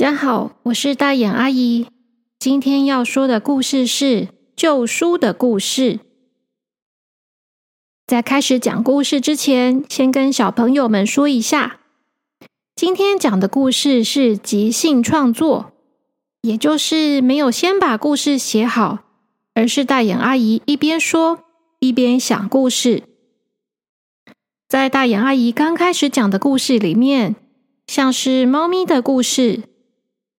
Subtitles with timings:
[0.00, 1.86] 大家好，我是大眼阿姨。
[2.38, 6.00] 今天要说的故事是旧书的故事。
[8.06, 11.80] 在开始讲故事之前，先跟小朋友们说一下，
[12.74, 15.72] 今天讲的故事是即兴创作，
[16.40, 19.00] 也就是没有先把故事写好，
[19.52, 21.40] 而是大眼阿姨一边说
[21.78, 23.02] 一边想故事。
[24.66, 27.36] 在大眼阿姨刚开始讲的故事里面，
[27.86, 29.64] 像是猫咪的故事。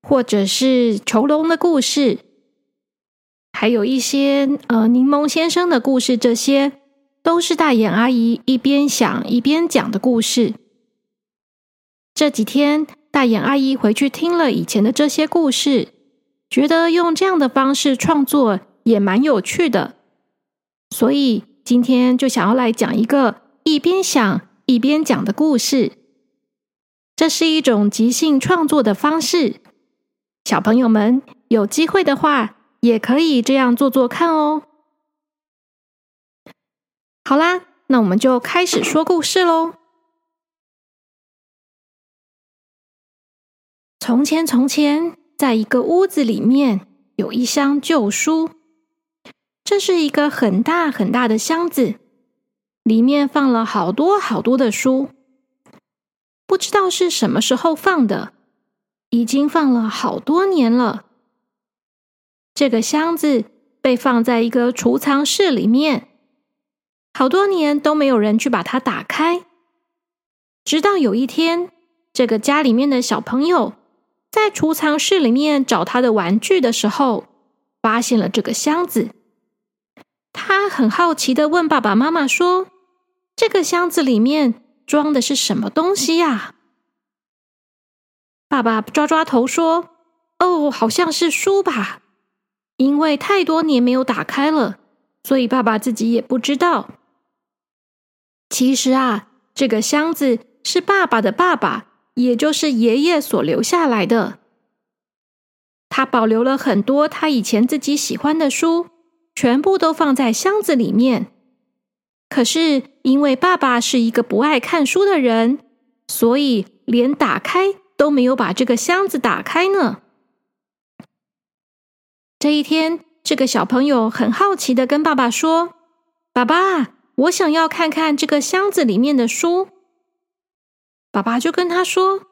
[0.02, 2.20] 或者是囚笼的故事，
[3.54, 6.72] 还有一些呃柠檬先生的故事，这些
[7.22, 10.56] 都是大眼阿姨一边想一边讲的故事。
[12.16, 15.90] 这几天，大眼阿姨回去听了以前的这些故事，
[16.50, 19.95] 觉得用这样的方式创作也蛮有趣的，
[20.90, 25.94] 所以今天就想要来讲一个一边想一边讲的故事。
[27.16, 29.62] 这是一种即兴创作的方式。
[30.45, 34.64] 小朋友们有机会的话，也可以这样做做看哦。
[37.23, 39.75] 好啦，那我们就开始说故事喽。
[44.00, 48.50] 从前，从前，在一个屋子里面有一箱旧书。
[49.64, 52.00] 这是一个很大很大的箱子，
[52.84, 55.09] 里面放了好多好多的书，
[56.45, 58.34] 不知道是什么时候放的。
[59.12, 61.06] 已经放了好多年了。
[62.56, 63.45] 这个箱子
[63.81, 66.08] 被放在一个储藏室里面，
[67.14, 69.44] 好多年都没有人去把它打开。
[70.64, 71.72] 直到有一天，
[72.13, 73.74] 这个家里面的小朋友
[74.31, 77.25] 在储藏室里面找他的玩具的时候，
[77.81, 79.09] 发现了这个箱子。
[80.31, 82.68] 他很好奇的问爸爸妈妈说
[83.35, 86.56] ：“这个箱子里面装的是什么东西呀？”
[88.51, 89.91] 爸爸抓抓头说
[90.38, 92.01] ：“哦，好像是书吧，
[92.75, 94.78] 因为太多年没有打开了，
[95.23, 96.90] 所以爸爸自己也不知道。
[98.50, 101.85] 其实啊，这个箱子是爸爸的爸爸，
[102.16, 104.40] 也就是爷爷所留下来的。
[105.88, 108.88] 他保留了很多他以前自己喜欢的书，
[109.34, 111.28] 全部都放在箱子里面。
[112.28, 115.59] 可是因为爸爸是一个不爱看书的人，
[116.09, 120.01] 所以连打开。”都没有把这个箱子打开呢。
[122.39, 125.75] 这一天，这个小朋友很好奇的跟爸爸说
[126.34, 129.67] ：“爸爸，我想要看看这个箱子里面的书。”
[131.13, 132.25] 爸爸就跟他说：“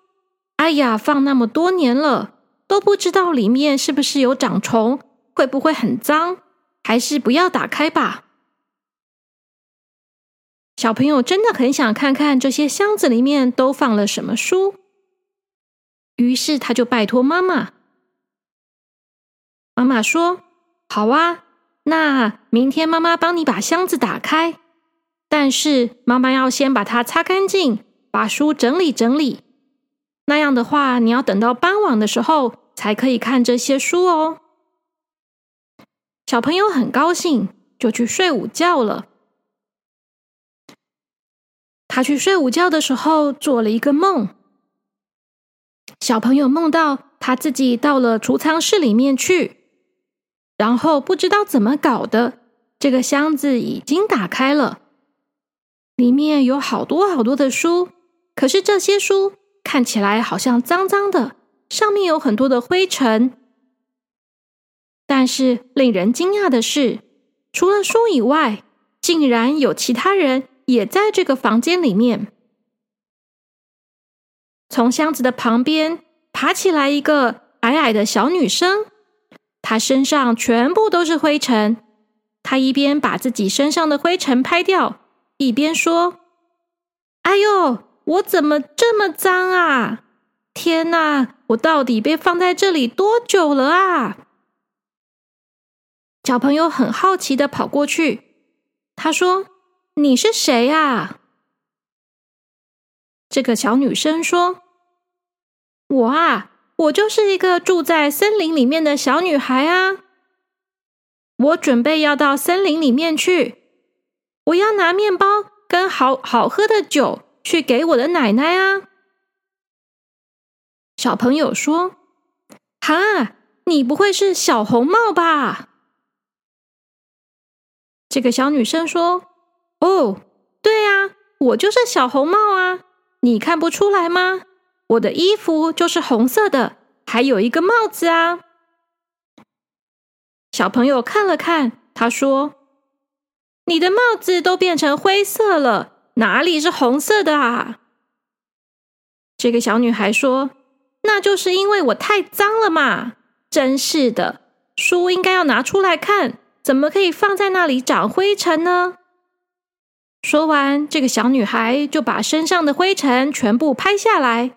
[0.57, 2.33] 哎呀，放那么多年了，
[2.65, 4.99] 都不知道里面是不是有长虫，
[5.35, 6.37] 会不会很脏？
[6.83, 8.23] 还是不要打开吧。”
[10.77, 14.78] 小朋友真的很想看看这些箱子里面都放了什么书。
[16.19, 17.71] 于是他就拜托妈妈。
[19.73, 20.41] 妈妈说
[20.89, 21.45] ：“好啊，
[21.83, 24.59] 那明天妈妈帮你把箱子打开。
[25.29, 29.39] 但是妈妈要先把它擦干净，把书整理整理。
[30.25, 34.41] 那样的话，你要等到傍晚的时候才可以看这些书哦。”
[36.27, 37.47] 小朋友很高兴，
[37.79, 39.05] 就去睡午觉了。
[41.87, 44.35] 他去睡午觉的时候，做了一个梦。
[46.09, 49.57] 小朋友梦到他自己到了储藏室里面去，
[50.57, 52.39] 然后不知道怎么搞的，
[52.79, 54.79] 这个箱子已经打开了，
[55.95, 57.89] 里面有好多好多的书，
[58.33, 59.33] 可是这些书
[59.63, 61.35] 看起来好像脏脏的，
[61.69, 63.33] 上面有很多的灰尘。
[65.05, 67.01] 但是令人惊讶的是，
[67.53, 68.63] 除了书以外，
[68.99, 72.31] 竟然有其他人也在这个房间里面。
[74.69, 78.85] 从箱子的旁边爬起来一个矮矮的小女生，
[79.61, 81.77] 她身上全部都是灰尘。
[82.43, 84.99] 她一边把自己身上的灰尘拍掉，
[85.37, 86.19] 一边说
[87.23, 90.03] ：“哎呦，我怎么这么脏啊！
[90.53, 94.17] 天哪，我到底被放在这里多久了啊？”
[96.23, 98.21] 小朋友很好奇的跑过去，
[98.95, 99.47] 他说
[99.95, 101.18] ：“你是谁啊？”
[103.29, 104.63] 这个小女生说
[105.87, 109.97] ：“我啊，我就是一个住在森林里面的小女孩啊。
[111.37, 113.55] 我准备要到森林里面去，
[114.45, 118.81] 我要拿面包跟好好喝的酒去给我的奶奶啊。”
[120.97, 121.95] 小朋友说
[122.81, 123.35] ：“哈，
[123.65, 125.69] 你不会是小红帽吧？”
[128.09, 129.27] 这个小女生说
[129.81, 130.21] ：“哦，
[130.63, 132.85] 对呀，我就是小红帽啊。”
[133.21, 134.41] 你看不出来吗？
[134.87, 138.39] 我的衣服就是红色的，还有一个帽子啊。
[140.51, 142.55] 小朋友看了看，他说
[143.65, 147.79] ：“你的帽子都变成灰色了，哪里是红色的啊？”
[149.37, 150.49] 这个小女孩说
[151.03, 153.13] ：“那就是因为我太脏了嘛！
[153.49, 154.41] 真是的，
[154.75, 158.97] 书应该要拿出来看，怎么可以放在那里长灰尘呢？”
[160.21, 164.51] 说完，这个小女孩就把身上的灰尘全部拍下来。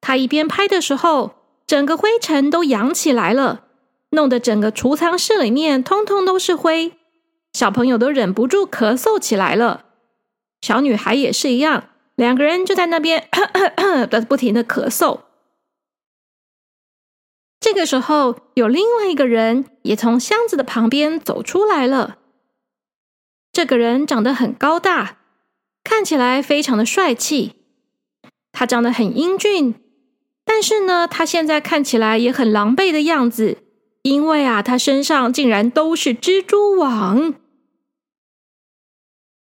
[0.00, 1.34] 她一边拍的时候，
[1.66, 3.64] 整个灰尘都扬起来了，
[4.10, 6.92] 弄得整个储藏室里面通通都是灰。
[7.52, 9.84] 小朋友都忍不住咳嗽起来了，
[10.60, 13.28] 小女孩也是一样，两个人就在那边
[14.10, 15.20] 的 不停的咳嗽。
[17.60, 22.18] 这个时候，有另外一个人也从箱子的旁边走出来了。
[23.54, 25.18] 这个人长得很高大，
[25.84, 27.52] 看起来非常的帅气。
[28.50, 29.76] 他长得很英俊，
[30.44, 33.58] 但是呢，他现在看起来也很狼狈的样子，
[34.02, 37.34] 因为啊，他身上竟然都是蜘蛛网。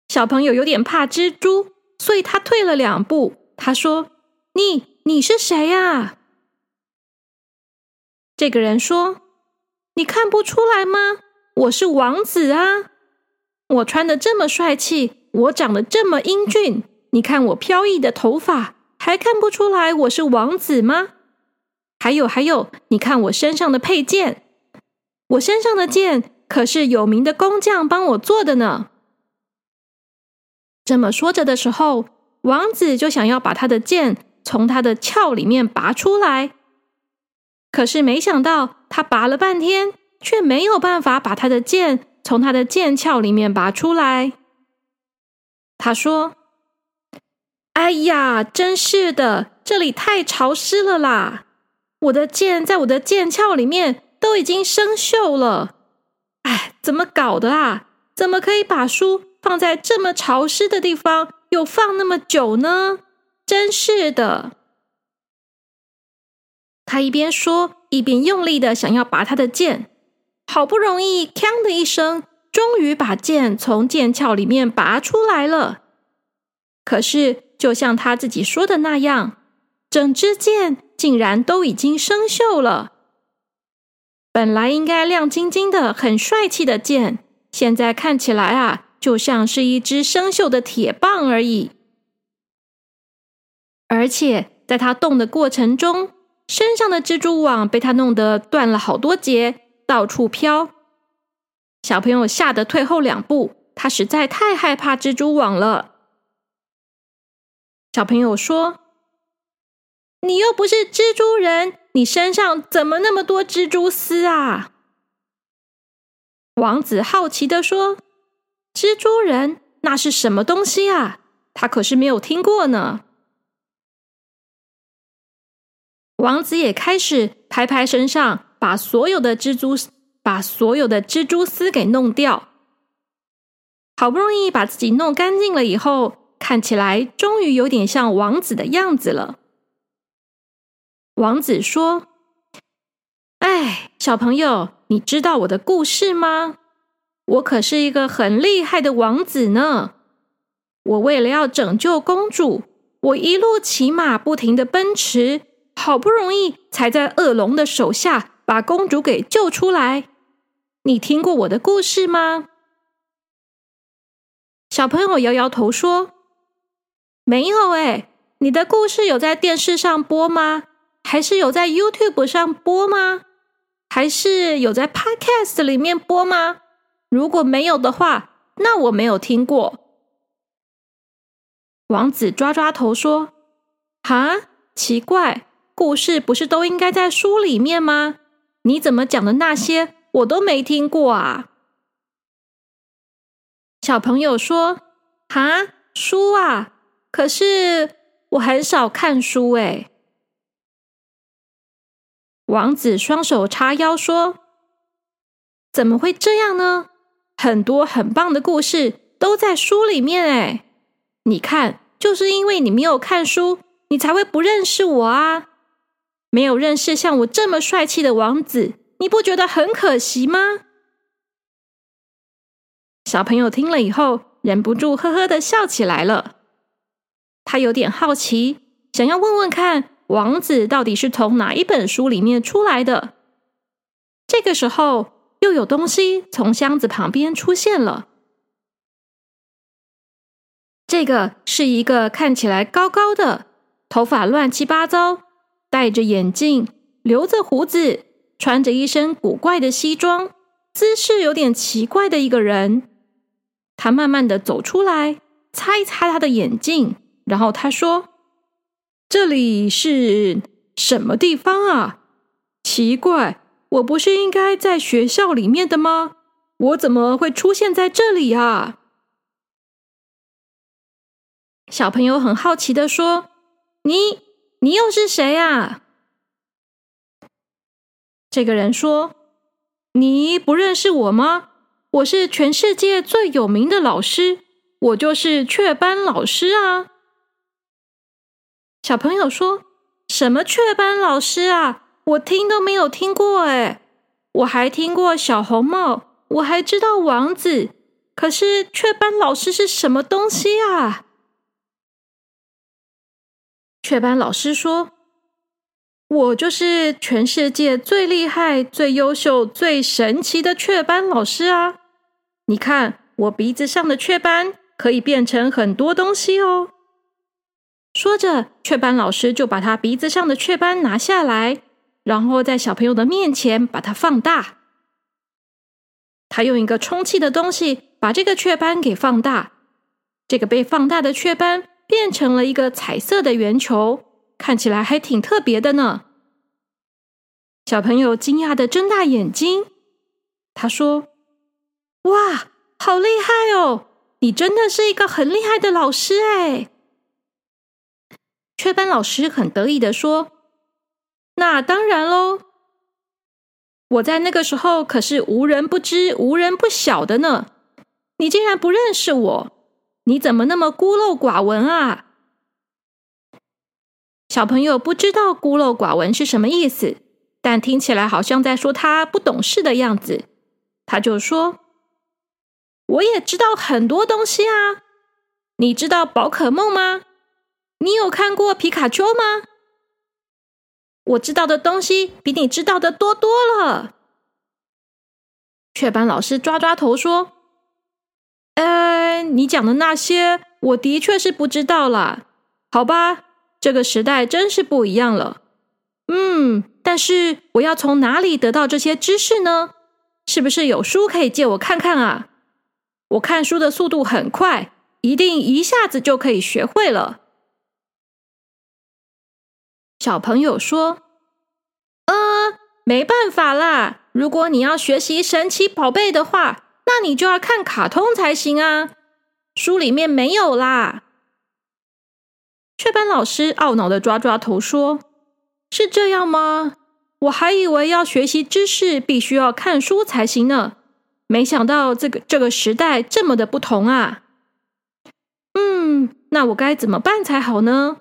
[0.08, 3.34] 小朋友有点怕蜘蛛，所以他退了两步。
[3.58, 4.12] 他说
[4.54, 6.18] ：“你你是谁呀？”
[8.38, 9.22] 这个人说
[9.96, 11.00] ：“你看不出来吗？
[11.56, 12.92] 我是王子啊。”
[13.68, 21.10] 我穿的这么帅气，我长得这么英俊，你看我飘逸的头发，还看不出来我是王子吗？
[22.00, 24.44] 还有还有，你看我身上的配件，
[25.30, 28.90] 我身上的剑可是有名的工匠帮我做的呢。
[30.86, 32.06] 这么说着的时候，
[32.42, 36.52] 王子就想要把他的剑从他的鞘里面拔出来，
[37.72, 42.06] 可是没想到他拔了半天，却没有办法把他的剑。
[42.24, 44.32] 从他的剑鞘里面拔出来，
[45.78, 46.36] 他说
[47.74, 51.46] ：“哎呀，真是的，这里太潮湿了啦！
[52.00, 55.76] 我的剑在我的剑鞘里面都已经生锈了。
[56.44, 57.88] 哎，怎么搞的啊？
[58.16, 63.00] 怎么可以把书放在这么潮湿的地方，又放那么久呢？
[63.46, 64.54] 真是的！”
[66.86, 69.90] 他一边说，一边用力的想要拔他的剑。
[70.46, 75.82] 好不容易，锵的一声，终于把剑从剑鞘里面拔出来了。
[76.86, 79.38] 可是，就像他自己说的那样，
[79.90, 82.92] 整支剑竟然都已经生锈了。
[84.32, 87.20] 本来应该亮晶晶的、很帅气的剑，
[87.52, 91.72] 现在看起来啊，就像是一支生锈的铁棒而已。
[93.88, 96.10] 而且，在他动的过程中，
[96.48, 99.63] 身上的蜘蛛网被他弄得断了好多节。
[99.86, 100.72] 到处飘，
[101.84, 105.96] 小朋友吓得退后两步，他实在太害怕蜘蛛网了。
[107.92, 108.80] 小朋友说
[110.22, 114.72] ：“你又不是蜘蛛人，你身上怎么那么多蜘蛛丝啊？”
[116.56, 117.98] 王子好奇的说
[118.74, 121.20] ：“蜘蛛人那是什么东西啊？
[121.54, 123.04] 他可是没有听过呢。”
[126.18, 128.46] 王子也开始拍拍身上。
[128.64, 129.76] 把所有的蜘蛛
[130.22, 132.48] 把所有的蜘蛛丝给弄掉，
[133.98, 139.38] 好不容易把自己弄干净了以后，看起来终于有点像王子的样子了。
[141.16, 142.08] 王子说
[143.40, 146.56] ：“哎，小朋友，你知道我的故事吗？
[147.26, 149.96] 我可是一个很厉害的王子呢。
[150.86, 152.64] 我为了要拯救公主，
[153.02, 155.42] 我一路骑马，不停的奔驰，
[155.76, 160.10] 好不容易才在恶龙的手下。”把公主给救出来，
[160.84, 162.50] 你听过我的故事吗？
[164.70, 166.12] 小朋友摇摇头说
[167.24, 168.10] ：“没有哎，
[168.40, 170.64] 你的故事有在电视上播吗？
[171.04, 173.22] 还是有在 YouTube 上播吗？
[173.90, 176.62] 还是有在 Podcast 里面播吗？
[177.10, 179.80] 如果没有的话，那我没有听过。”
[181.88, 183.34] 王子抓抓头说
[184.02, 185.46] ：“哈，奇怪，
[185.76, 188.18] 故事不是都应该在书里面吗？”
[188.64, 191.50] 你怎么讲的那些我都没听过啊？
[193.82, 194.80] 小朋友说
[195.28, 196.74] ：“哈，书啊，
[197.12, 197.96] 可是
[198.30, 199.90] 我很少看书哎。”
[202.48, 204.40] 王子双手叉腰说
[205.74, 206.90] ：“怎么会这样呢？
[207.36, 210.66] 很多很棒的故事都在书里面哎！
[211.24, 215.50] 你看，就是因为你没有看书，你才会不认识我啊。”
[216.34, 220.40] 没有认识像我这么帅气的王子，你不觉得很可惜吗？
[223.06, 226.38] 小朋友听了以后，忍不住呵呵的笑起来了。
[227.46, 228.58] 他有点好奇，
[228.94, 233.14] 想要问问看王子到底是从哪一本书里面出来的。
[234.26, 235.12] 这个时候，
[235.42, 238.08] 又有东西从箱子旁边出现了。
[240.88, 243.46] 这个是一个看起来高高的、
[243.88, 245.22] 头发乱七八糟、
[245.74, 246.68] 戴着眼镜、
[247.02, 248.06] 留着胡子、
[248.38, 250.30] 穿着一身古怪的西装、
[250.72, 252.88] 姿势有点奇怪的一个人。
[253.76, 255.20] 他慢慢的走出来，
[255.52, 258.10] 擦一擦他的眼镜，然后他说
[259.10, 260.44] ：“这里是
[260.76, 262.02] 什么地方啊？
[262.64, 266.18] 奇怪，我不是应该在学校里面的吗？
[266.58, 268.78] 我怎么会出现在这里啊？”
[271.72, 273.30] 小朋友很好奇的说
[273.82, 274.20] ：“你，
[274.64, 275.82] 你又是谁啊？”
[278.32, 279.14] 这个人说
[279.92, 281.50] ：“你不认识我吗？
[281.92, 284.40] 我是全世界最有名的老师，
[284.80, 286.88] 我就是雀斑老师啊。”
[288.82, 289.66] 小朋友说
[290.08, 291.82] ：“什么雀斑老师啊？
[292.06, 293.82] 我听都没有听过哎！
[294.32, 297.70] 我还听过小红帽，我还知道王子，
[298.16, 301.06] 可是雀斑老师是什么东西啊？”
[303.84, 304.92] 雀斑老师说
[306.08, 311.76] ：“我就是全世界最厉害、最优秀、最神奇的雀斑老师啊！
[312.46, 316.70] 你看，我鼻子上的雀斑可以变成很多东西哦。”
[317.94, 321.62] 说着，雀斑老师就把他鼻子上的雀斑拿下来，
[322.04, 324.60] 然后在小朋友的面前把它放大。
[326.30, 329.52] 他用一个充气的东西把这个雀斑给放大，
[330.26, 331.68] 这个被放大的雀斑。
[331.88, 334.04] 变成了一个彩色的圆球，
[334.38, 336.06] 看起来还挺特别的呢。
[337.66, 339.66] 小朋友惊讶的睁大眼睛，
[340.54, 341.08] 他说
[342.04, 342.48] ：“哇，
[342.78, 343.86] 好厉害哦！
[344.20, 346.70] 你真的是一个很厉害的老师哎！”
[348.58, 350.32] 雀斑老师很得意的说
[351.36, 352.40] ：“那当然喽，
[353.90, 357.48] 我在那个时候可是无人不知、无人不晓的呢。
[358.18, 359.52] 你竟然不认识我？”
[360.06, 362.06] 你怎么那么孤陋寡闻啊？
[364.28, 366.98] 小朋友不知道“孤陋寡闻”是什么意思，
[367.42, 370.26] 但听起来好像在说他不懂事的样子。
[370.86, 371.60] 他就说
[372.88, 374.84] ：“我也知道很多东西啊，
[375.58, 377.04] 你知道宝可梦吗？
[377.78, 379.48] 你有看过皮卡丘吗？
[381.06, 383.96] 我知道的东西比你知道的多多了。”
[385.76, 387.43] 雀斑老师抓抓头说。
[389.36, 392.26] 你讲的那些，我的确是不知道啦。
[392.72, 393.24] 好吧，
[393.60, 395.42] 这个时代真是不一样了。
[396.08, 399.72] 嗯，但是我要从哪里得到这些知识呢？
[400.28, 402.28] 是不是有书可以借我看看啊？
[403.10, 407.22] 我看书的速度很快，一定一下子就可以学会了。
[410.00, 411.00] 小朋友说
[412.06, 414.02] ：“嗯，没办法啦。
[414.12, 418.92] 如果你要学习神奇宝贝的话，那你就要看卡通才行啊。”
[419.56, 421.04] 书里面没有啦。
[422.76, 425.00] 雀斑老师懊恼的抓抓头说
[425.70, 426.74] ：“是这样吗？
[427.20, 430.74] 我还以为要学习知识必须要看书才行呢，
[431.28, 434.24] 没想到这个这个时代这么的不同啊。”
[435.54, 437.98] 嗯，那我该怎么办才好呢？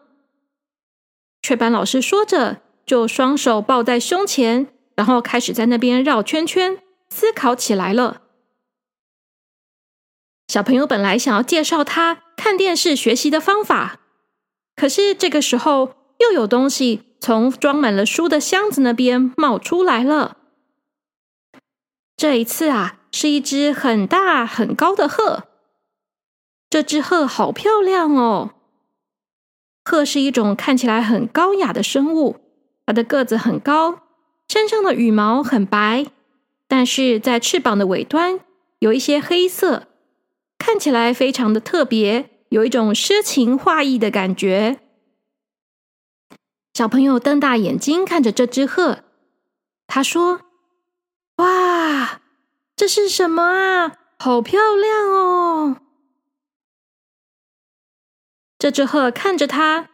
[1.43, 6.79] 雀斑老师说着，就双手抱在胸前，然后开始在那边绕圈圈，
[7.11, 8.22] 思考起来了。
[10.53, 14.01] 小朋友本来想要介绍他看电视学习的方法，
[14.77, 20.37] 可是这个时候又有东西从装满了书的箱子那边冒出来了。
[22.19, 25.45] 这一次啊，是一只很大很高的鹤。
[26.69, 28.51] 这只鹤好漂亮哦！
[29.83, 32.37] 鹤是一种看起来很高雅的生物，
[32.85, 34.01] 它的个子很高，
[34.51, 36.05] 身上的羽毛很白，
[36.69, 38.41] 但是在翅膀的尾端
[38.81, 39.89] 有一些黑色。
[40.63, 44.79] 看起来非常的特别，有一种诗情画意的感觉。
[46.73, 49.03] 小朋友瞪大眼睛看着这只鹤，
[49.89, 50.43] 他说
[51.39, 52.23] ：“哇，
[52.77, 53.97] 这是什么啊？
[54.21, 55.79] 好漂亮哦！”
[58.57, 59.91] 这只鹤看着他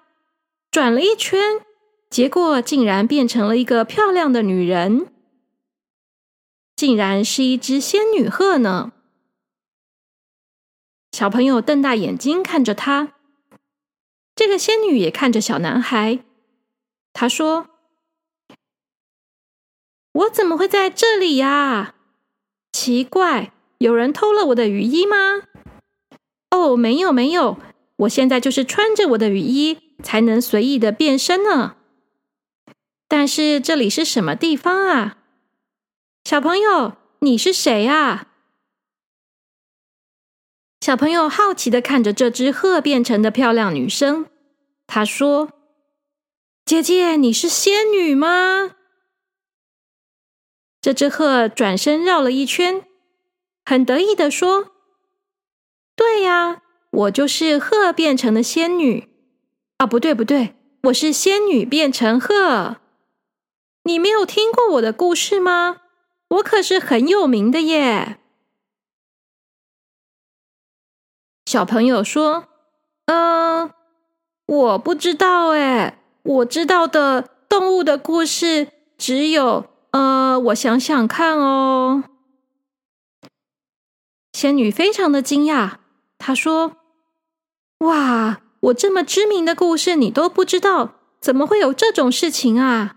[0.70, 1.62] 转了一圈，
[2.10, 5.06] 结果竟然变成了一个漂亮的女人，
[6.76, 8.92] 竟然是一只仙女鹤呢。
[11.12, 13.14] 小朋友瞪大眼睛看着他，
[14.36, 16.20] 这个仙女也看着小男孩。
[17.12, 17.66] 他说
[20.12, 21.94] ：“我怎么会在这里呀？
[22.72, 25.42] 奇怪，有人偷了我的雨衣吗？
[26.50, 27.58] 哦，没有没有，
[27.96, 31.76] 我现在就是穿着我的雨衣才能随意的变身呢。
[33.08, 35.18] 但是这里是什么地方啊？
[36.24, 38.27] 小朋友，你是谁啊？
[40.80, 44.26] 小朋友好奇的看着这只鹤变成的漂亮女生，
[44.86, 45.50] 他说
[46.64, 48.76] ：“姐姐，你是仙女吗？”
[50.80, 52.84] 这只鹤转身绕了一圈，
[53.64, 54.72] 很得意的说
[55.96, 59.08] ：“对呀，我就是鹤变成的仙女。
[59.78, 60.54] 啊，不对不对，
[60.84, 62.76] 我是仙女变成鹤。
[63.82, 65.82] 你没有听过我的故事吗？
[66.28, 68.18] 我可是很有名的耶。”
[71.48, 72.44] 小朋友说
[73.08, 73.70] ：“嗯，
[74.44, 79.64] 我不知道哎，我知道的动物的故事只有……
[79.92, 82.04] 呃，我想想看哦。”
[84.34, 85.76] 仙女非常的惊讶，
[86.18, 86.76] 她说
[87.80, 92.96] ：“哇，我这么知名的故事你都不知道，怎么会有这种事情啊？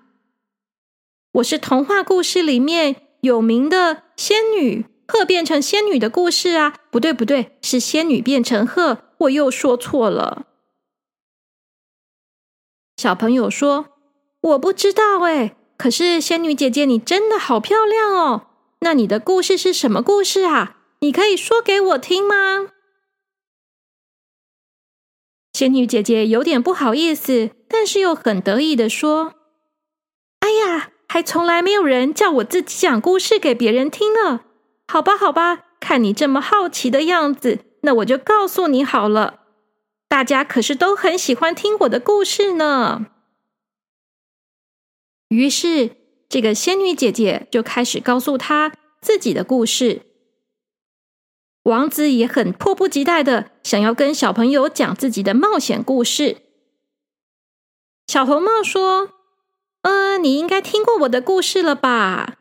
[1.35, 6.73] 我是童话故事里面有名的仙女。”鹤变成仙女的故事啊？
[6.89, 8.99] 不对，不对，是仙女变成鹤。
[9.19, 10.47] 我又说错了。
[12.95, 13.87] 小朋友说
[14.41, 18.47] ：“我不知道哎。”可是仙女姐姐，你真的好漂亮哦。
[18.79, 20.77] 那你的故事是什么故事啊？
[20.99, 22.69] 你可以说给我听吗？
[25.53, 29.33] 仙女姐姐有点不好意思，但是又很得意的说
[30.41, 34.41] ：“哎呀，还从来没有人叫我自己讲故事给别人听呢。”
[34.91, 39.39] 好吧，好吧，看你这么好奇的样子，那我就告诉你好了。
[40.09, 43.05] 大家可是都很喜欢听我的故事呢。
[45.29, 45.95] 于是，
[46.27, 50.01] 这个仙女姐姐就开始告诉她自己的故事。
[51.63, 56.35] 王子也很迫不及待的想要跟小朋友讲自己的冒险故事。
[58.07, 59.13] 小红帽说
[59.83, 62.39] ：“嗯，你应该听过我的故事了吧？”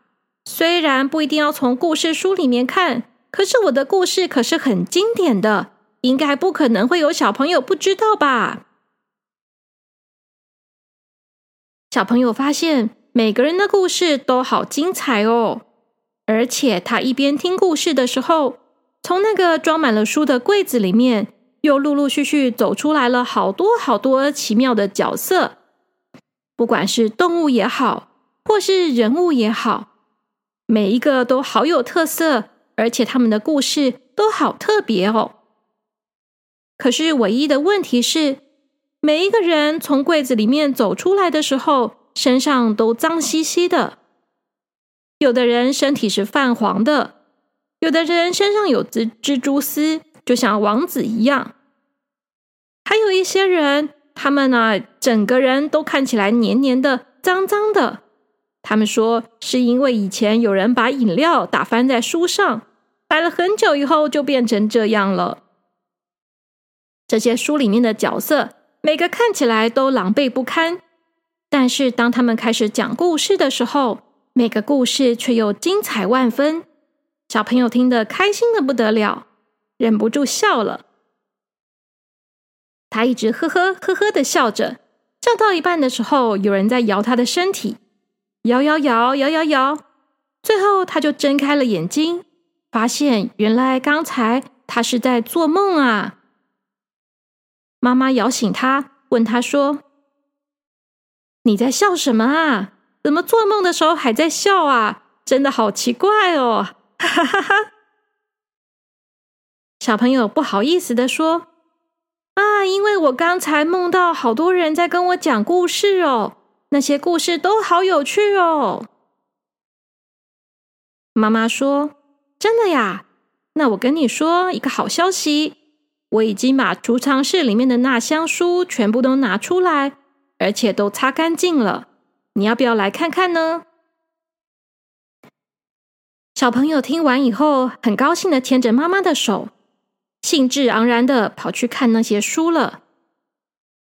[0.53, 8.67] 虽然不一定要从故事书里面看，可是我的故事可是很经典的，应该不可能会有小朋友不知道吧？
[11.93, 15.61] 小朋友发现每个人的故事都好精彩哦，
[16.27, 18.59] 而且他一边听故事的时候，
[19.05, 21.29] 从那个装满了书的柜子里面，
[21.61, 25.59] 又陆陆续续走出来了好多好多奇妙的角色，
[26.57, 28.09] 不管是动物也好，
[28.45, 29.90] 或是人物也好。
[30.71, 32.45] 每一个都好有特色，
[32.77, 35.33] 而且他们的故事都好特别哦。
[36.79, 38.39] 可是唯一的问题是，
[39.01, 43.99] 每一个人从柜子里面走出来的时候，身上都脏兮兮的。
[45.19, 47.17] 有的人身体是泛黄的，
[47.81, 51.57] 有的人身上有蜘蜘蛛丝，就像王子一样。
[52.85, 58.05] 还有一些人，他们呢，整个人都看起来黏黏的、脏脏的。
[58.63, 62.63] 他们说，是因为以前有人把饮料打翻在书上，
[63.09, 65.43] 摆了很久以后就变成这样了。
[67.09, 68.51] 这些书里面的角色，
[68.83, 70.81] 每个看起来都狼狈不堪，
[71.49, 74.01] 但是当他们开始讲故事的时候，
[74.33, 76.63] 每个故事却又精彩万分。
[77.29, 79.27] 小朋友听得开心的不得了，
[79.77, 80.87] 忍不住笑了。
[82.91, 84.79] 他一直呵呵呵呵的笑着，
[85.23, 87.77] 笑到一半的时候，有人在摇他的身体。
[88.43, 89.79] 摇摇摇摇摇摇，
[90.43, 92.25] 最后他就睁开了眼睛，
[92.71, 96.17] 发现原来刚才他是在做梦啊！
[97.81, 99.81] 妈妈摇醒他，问他说
[101.45, 102.73] ：“你在笑什么啊？
[103.03, 105.03] 怎么做梦的时候还在笑啊？
[105.25, 107.55] 真的好奇怪哦！”哈哈哈哈
[109.79, 111.47] 小朋友不好意思的说
[112.37, 116.39] ：“啊，因为我刚才梦到好多人在跟我讲故事哦。”
[116.71, 118.87] 那些故事都好有趣哦！
[121.13, 121.97] 妈妈说
[122.39, 123.05] ：“真的呀？
[123.55, 125.57] 那我跟你说一个好消息，
[126.09, 129.97] 我已经把储藏室里面的那箱书全部都拿出来，
[130.39, 131.89] 而且都擦干净了。
[132.35, 133.65] 你要不要来看看呢？”
[136.37, 139.49] 小朋友听完以后，很高兴的牵着妈妈的手，
[140.23, 142.83] 兴致盎然的跑去看那些书了。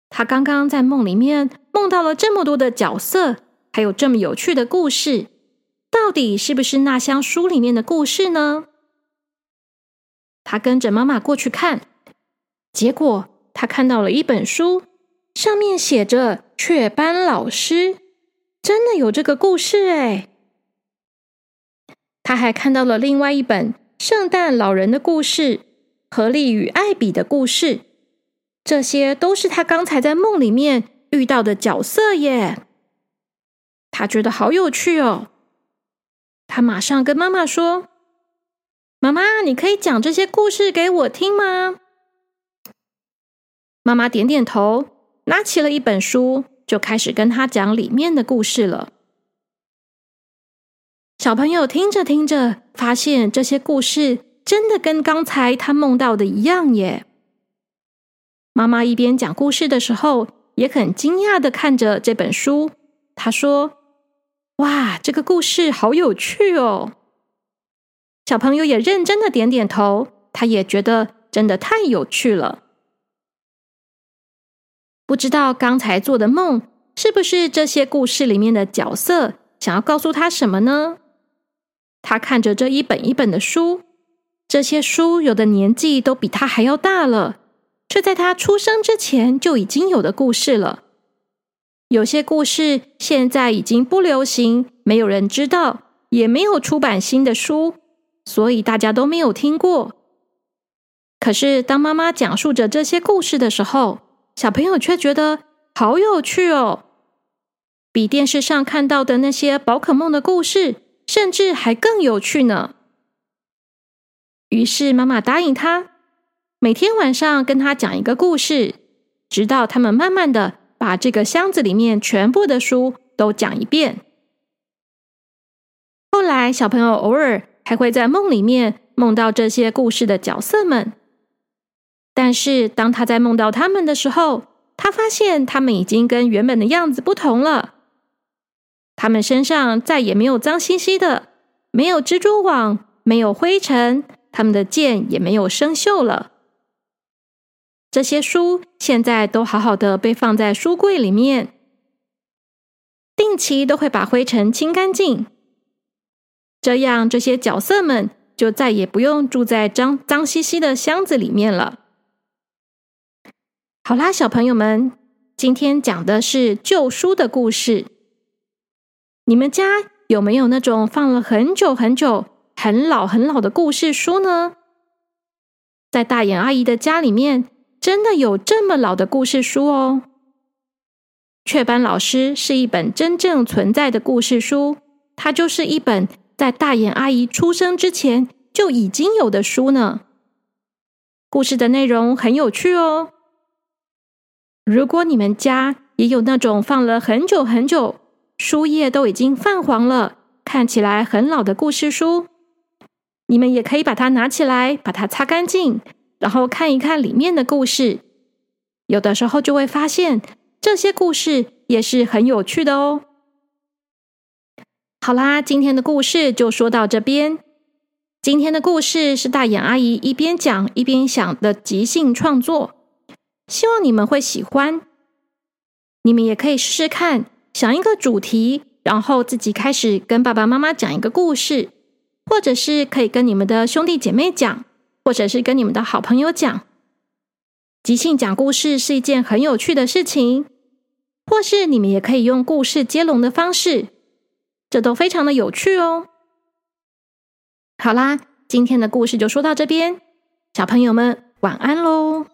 [0.09, 3.37] 他刚刚在梦里面梦到了这么多的角色，
[3.73, 5.25] 还有这么有趣的故事，
[5.91, 8.65] 到底是不是那箱书里面的故事呢？
[10.43, 11.81] 他跟着妈妈过去看，
[12.71, 14.83] 结果他看到了一本书，
[15.33, 17.97] 上面写着“雀斑老师”，
[18.61, 20.29] 真的有这个故事哎！
[22.21, 25.57] 他还看到了另外一本《圣诞老人的故事》，
[26.11, 27.81] 合力与艾比的故事。
[28.63, 30.83] 这些都是他刚才在梦里面
[31.13, 32.65] 遇到的角色耶。
[33.91, 35.27] 他觉得好有趣哦。
[36.47, 37.87] 他马上跟妈妈说
[38.99, 41.79] ：“妈妈，你可以讲这些故事给我听吗？”
[43.85, 44.85] 妈妈点点头，
[45.25, 48.91] 拿起了一本书，就开始跟他讲里面的故事了。
[51.19, 57.05] 小朋友听着听着，发现这些故事真的跟刚才他梦到的一样耶。
[58.53, 62.71] 妈妈一边讲故事的时候，也很惊讶的看着这本书。
[63.15, 63.77] 他说
[64.57, 66.93] ：“哇，这个故事好有趣哦！”
[68.25, 72.63] 小朋友也认真的点点头，他也觉得真的太有趣了。
[75.05, 76.61] 不知道刚才做的梦
[76.95, 80.97] 是不是这些故事里面的角色想要告诉他什么呢？
[82.01, 83.81] 他看着这一本一本的书，
[84.47, 87.37] 这些书有的年纪都比他还要大了，
[87.93, 90.81] 却在他出生之前就已经有的故事了。
[91.89, 97.75] 有些故事现在已经不流行，没有人知道，也没有出版新的书，
[98.25, 99.95] 所以大家都没有听过。
[101.19, 103.99] 可是当妈妈讲述着这些故事的时候，
[104.35, 105.43] 小朋友却觉得
[105.75, 106.85] 好有趣哦，
[107.91, 110.77] 比电视上看到的那些宝可梦的故事。
[111.05, 112.73] 甚至还更有趣呢。
[114.49, 115.92] 于是妈妈答应他，
[116.63, 118.75] 每天晚上跟他讲一个故事，
[119.27, 123.99] 直到他们慢慢的把这个箱子里面全部的书都讲一遍。
[126.13, 130.93] 后来，小朋友偶尔还会在梦里面梦到这些故事的角色们，
[132.13, 134.43] 但是当他在梦到他们的时候，
[134.77, 137.73] 他发现他们已经跟原本的样子不同了。
[138.95, 141.27] 他们身上再也没有脏兮兮的，
[141.71, 146.29] 没有蜘蛛网，没有灰尘，他们的剑也没有生锈了。
[147.93, 151.53] 这些书现在都好好的被放在书柜里面，
[153.15, 155.27] 定期都会把灰尘清干净。
[156.59, 161.81] 这样，这些角色们就再也不用住在脏脏兮兮的箱子里面了。
[163.83, 164.93] 好啦，小朋友们，
[165.37, 167.85] 今天讲的是旧书的故事。
[169.25, 172.25] 你们家有没有那种放了很久很久、
[172.55, 174.55] 很老很老的故事书呢？
[175.91, 177.49] 在大眼阿姨的家里面，
[177.83, 180.03] 真的有这么老的故事书哦。
[181.43, 184.77] 雀斑老师是一本真正存在的故事书，
[185.17, 189.99] 它就是一本在大眼阿姨出生之前就已经有的书呢。
[191.29, 193.09] 故事的内容很有趣哦。
[194.63, 197.97] 如果你们家也有那种放了很久很久，
[198.37, 200.15] 书页都已经泛黄了，
[200.45, 202.27] 看起来很老的故事书，
[203.27, 205.81] 你们也可以把它拿起来，把它擦干净，
[206.23, 207.99] 然后看一看里面的故事。
[208.87, 210.21] 有的时候就会发现
[210.61, 213.01] 这些故事也是很有趣的哦。
[215.01, 217.39] 好啦，今天的故事就说到这边。
[218.21, 222.73] 今天的故事是大眼阿姨一边讲一边想的即兴创作，
[223.49, 224.79] 希望你们会喜欢。
[226.03, 227.25] 你们也可以试试看。
[227.53, 231.69] 想一个主题，然后自己开始跟爸爸妈妈讲一个故事，
[232.25, 234.63] 或者是可以跟你们的兄弟姐妹讲，
[235.03, 236.61] 或者是跟你们的好朋友讲。
[237.83, 240.45] 即兴讲故事是一件很有趣的事情，
[241.25, 243.87] 或是你们也可以用故事接龙的方式，
[244.69, 246.07] 这都非常的有趣哦。
[247.77, 249.99] 好啦，今天的故事就说到这边，
[250.53, 252.32] 小朋友们晚安喽。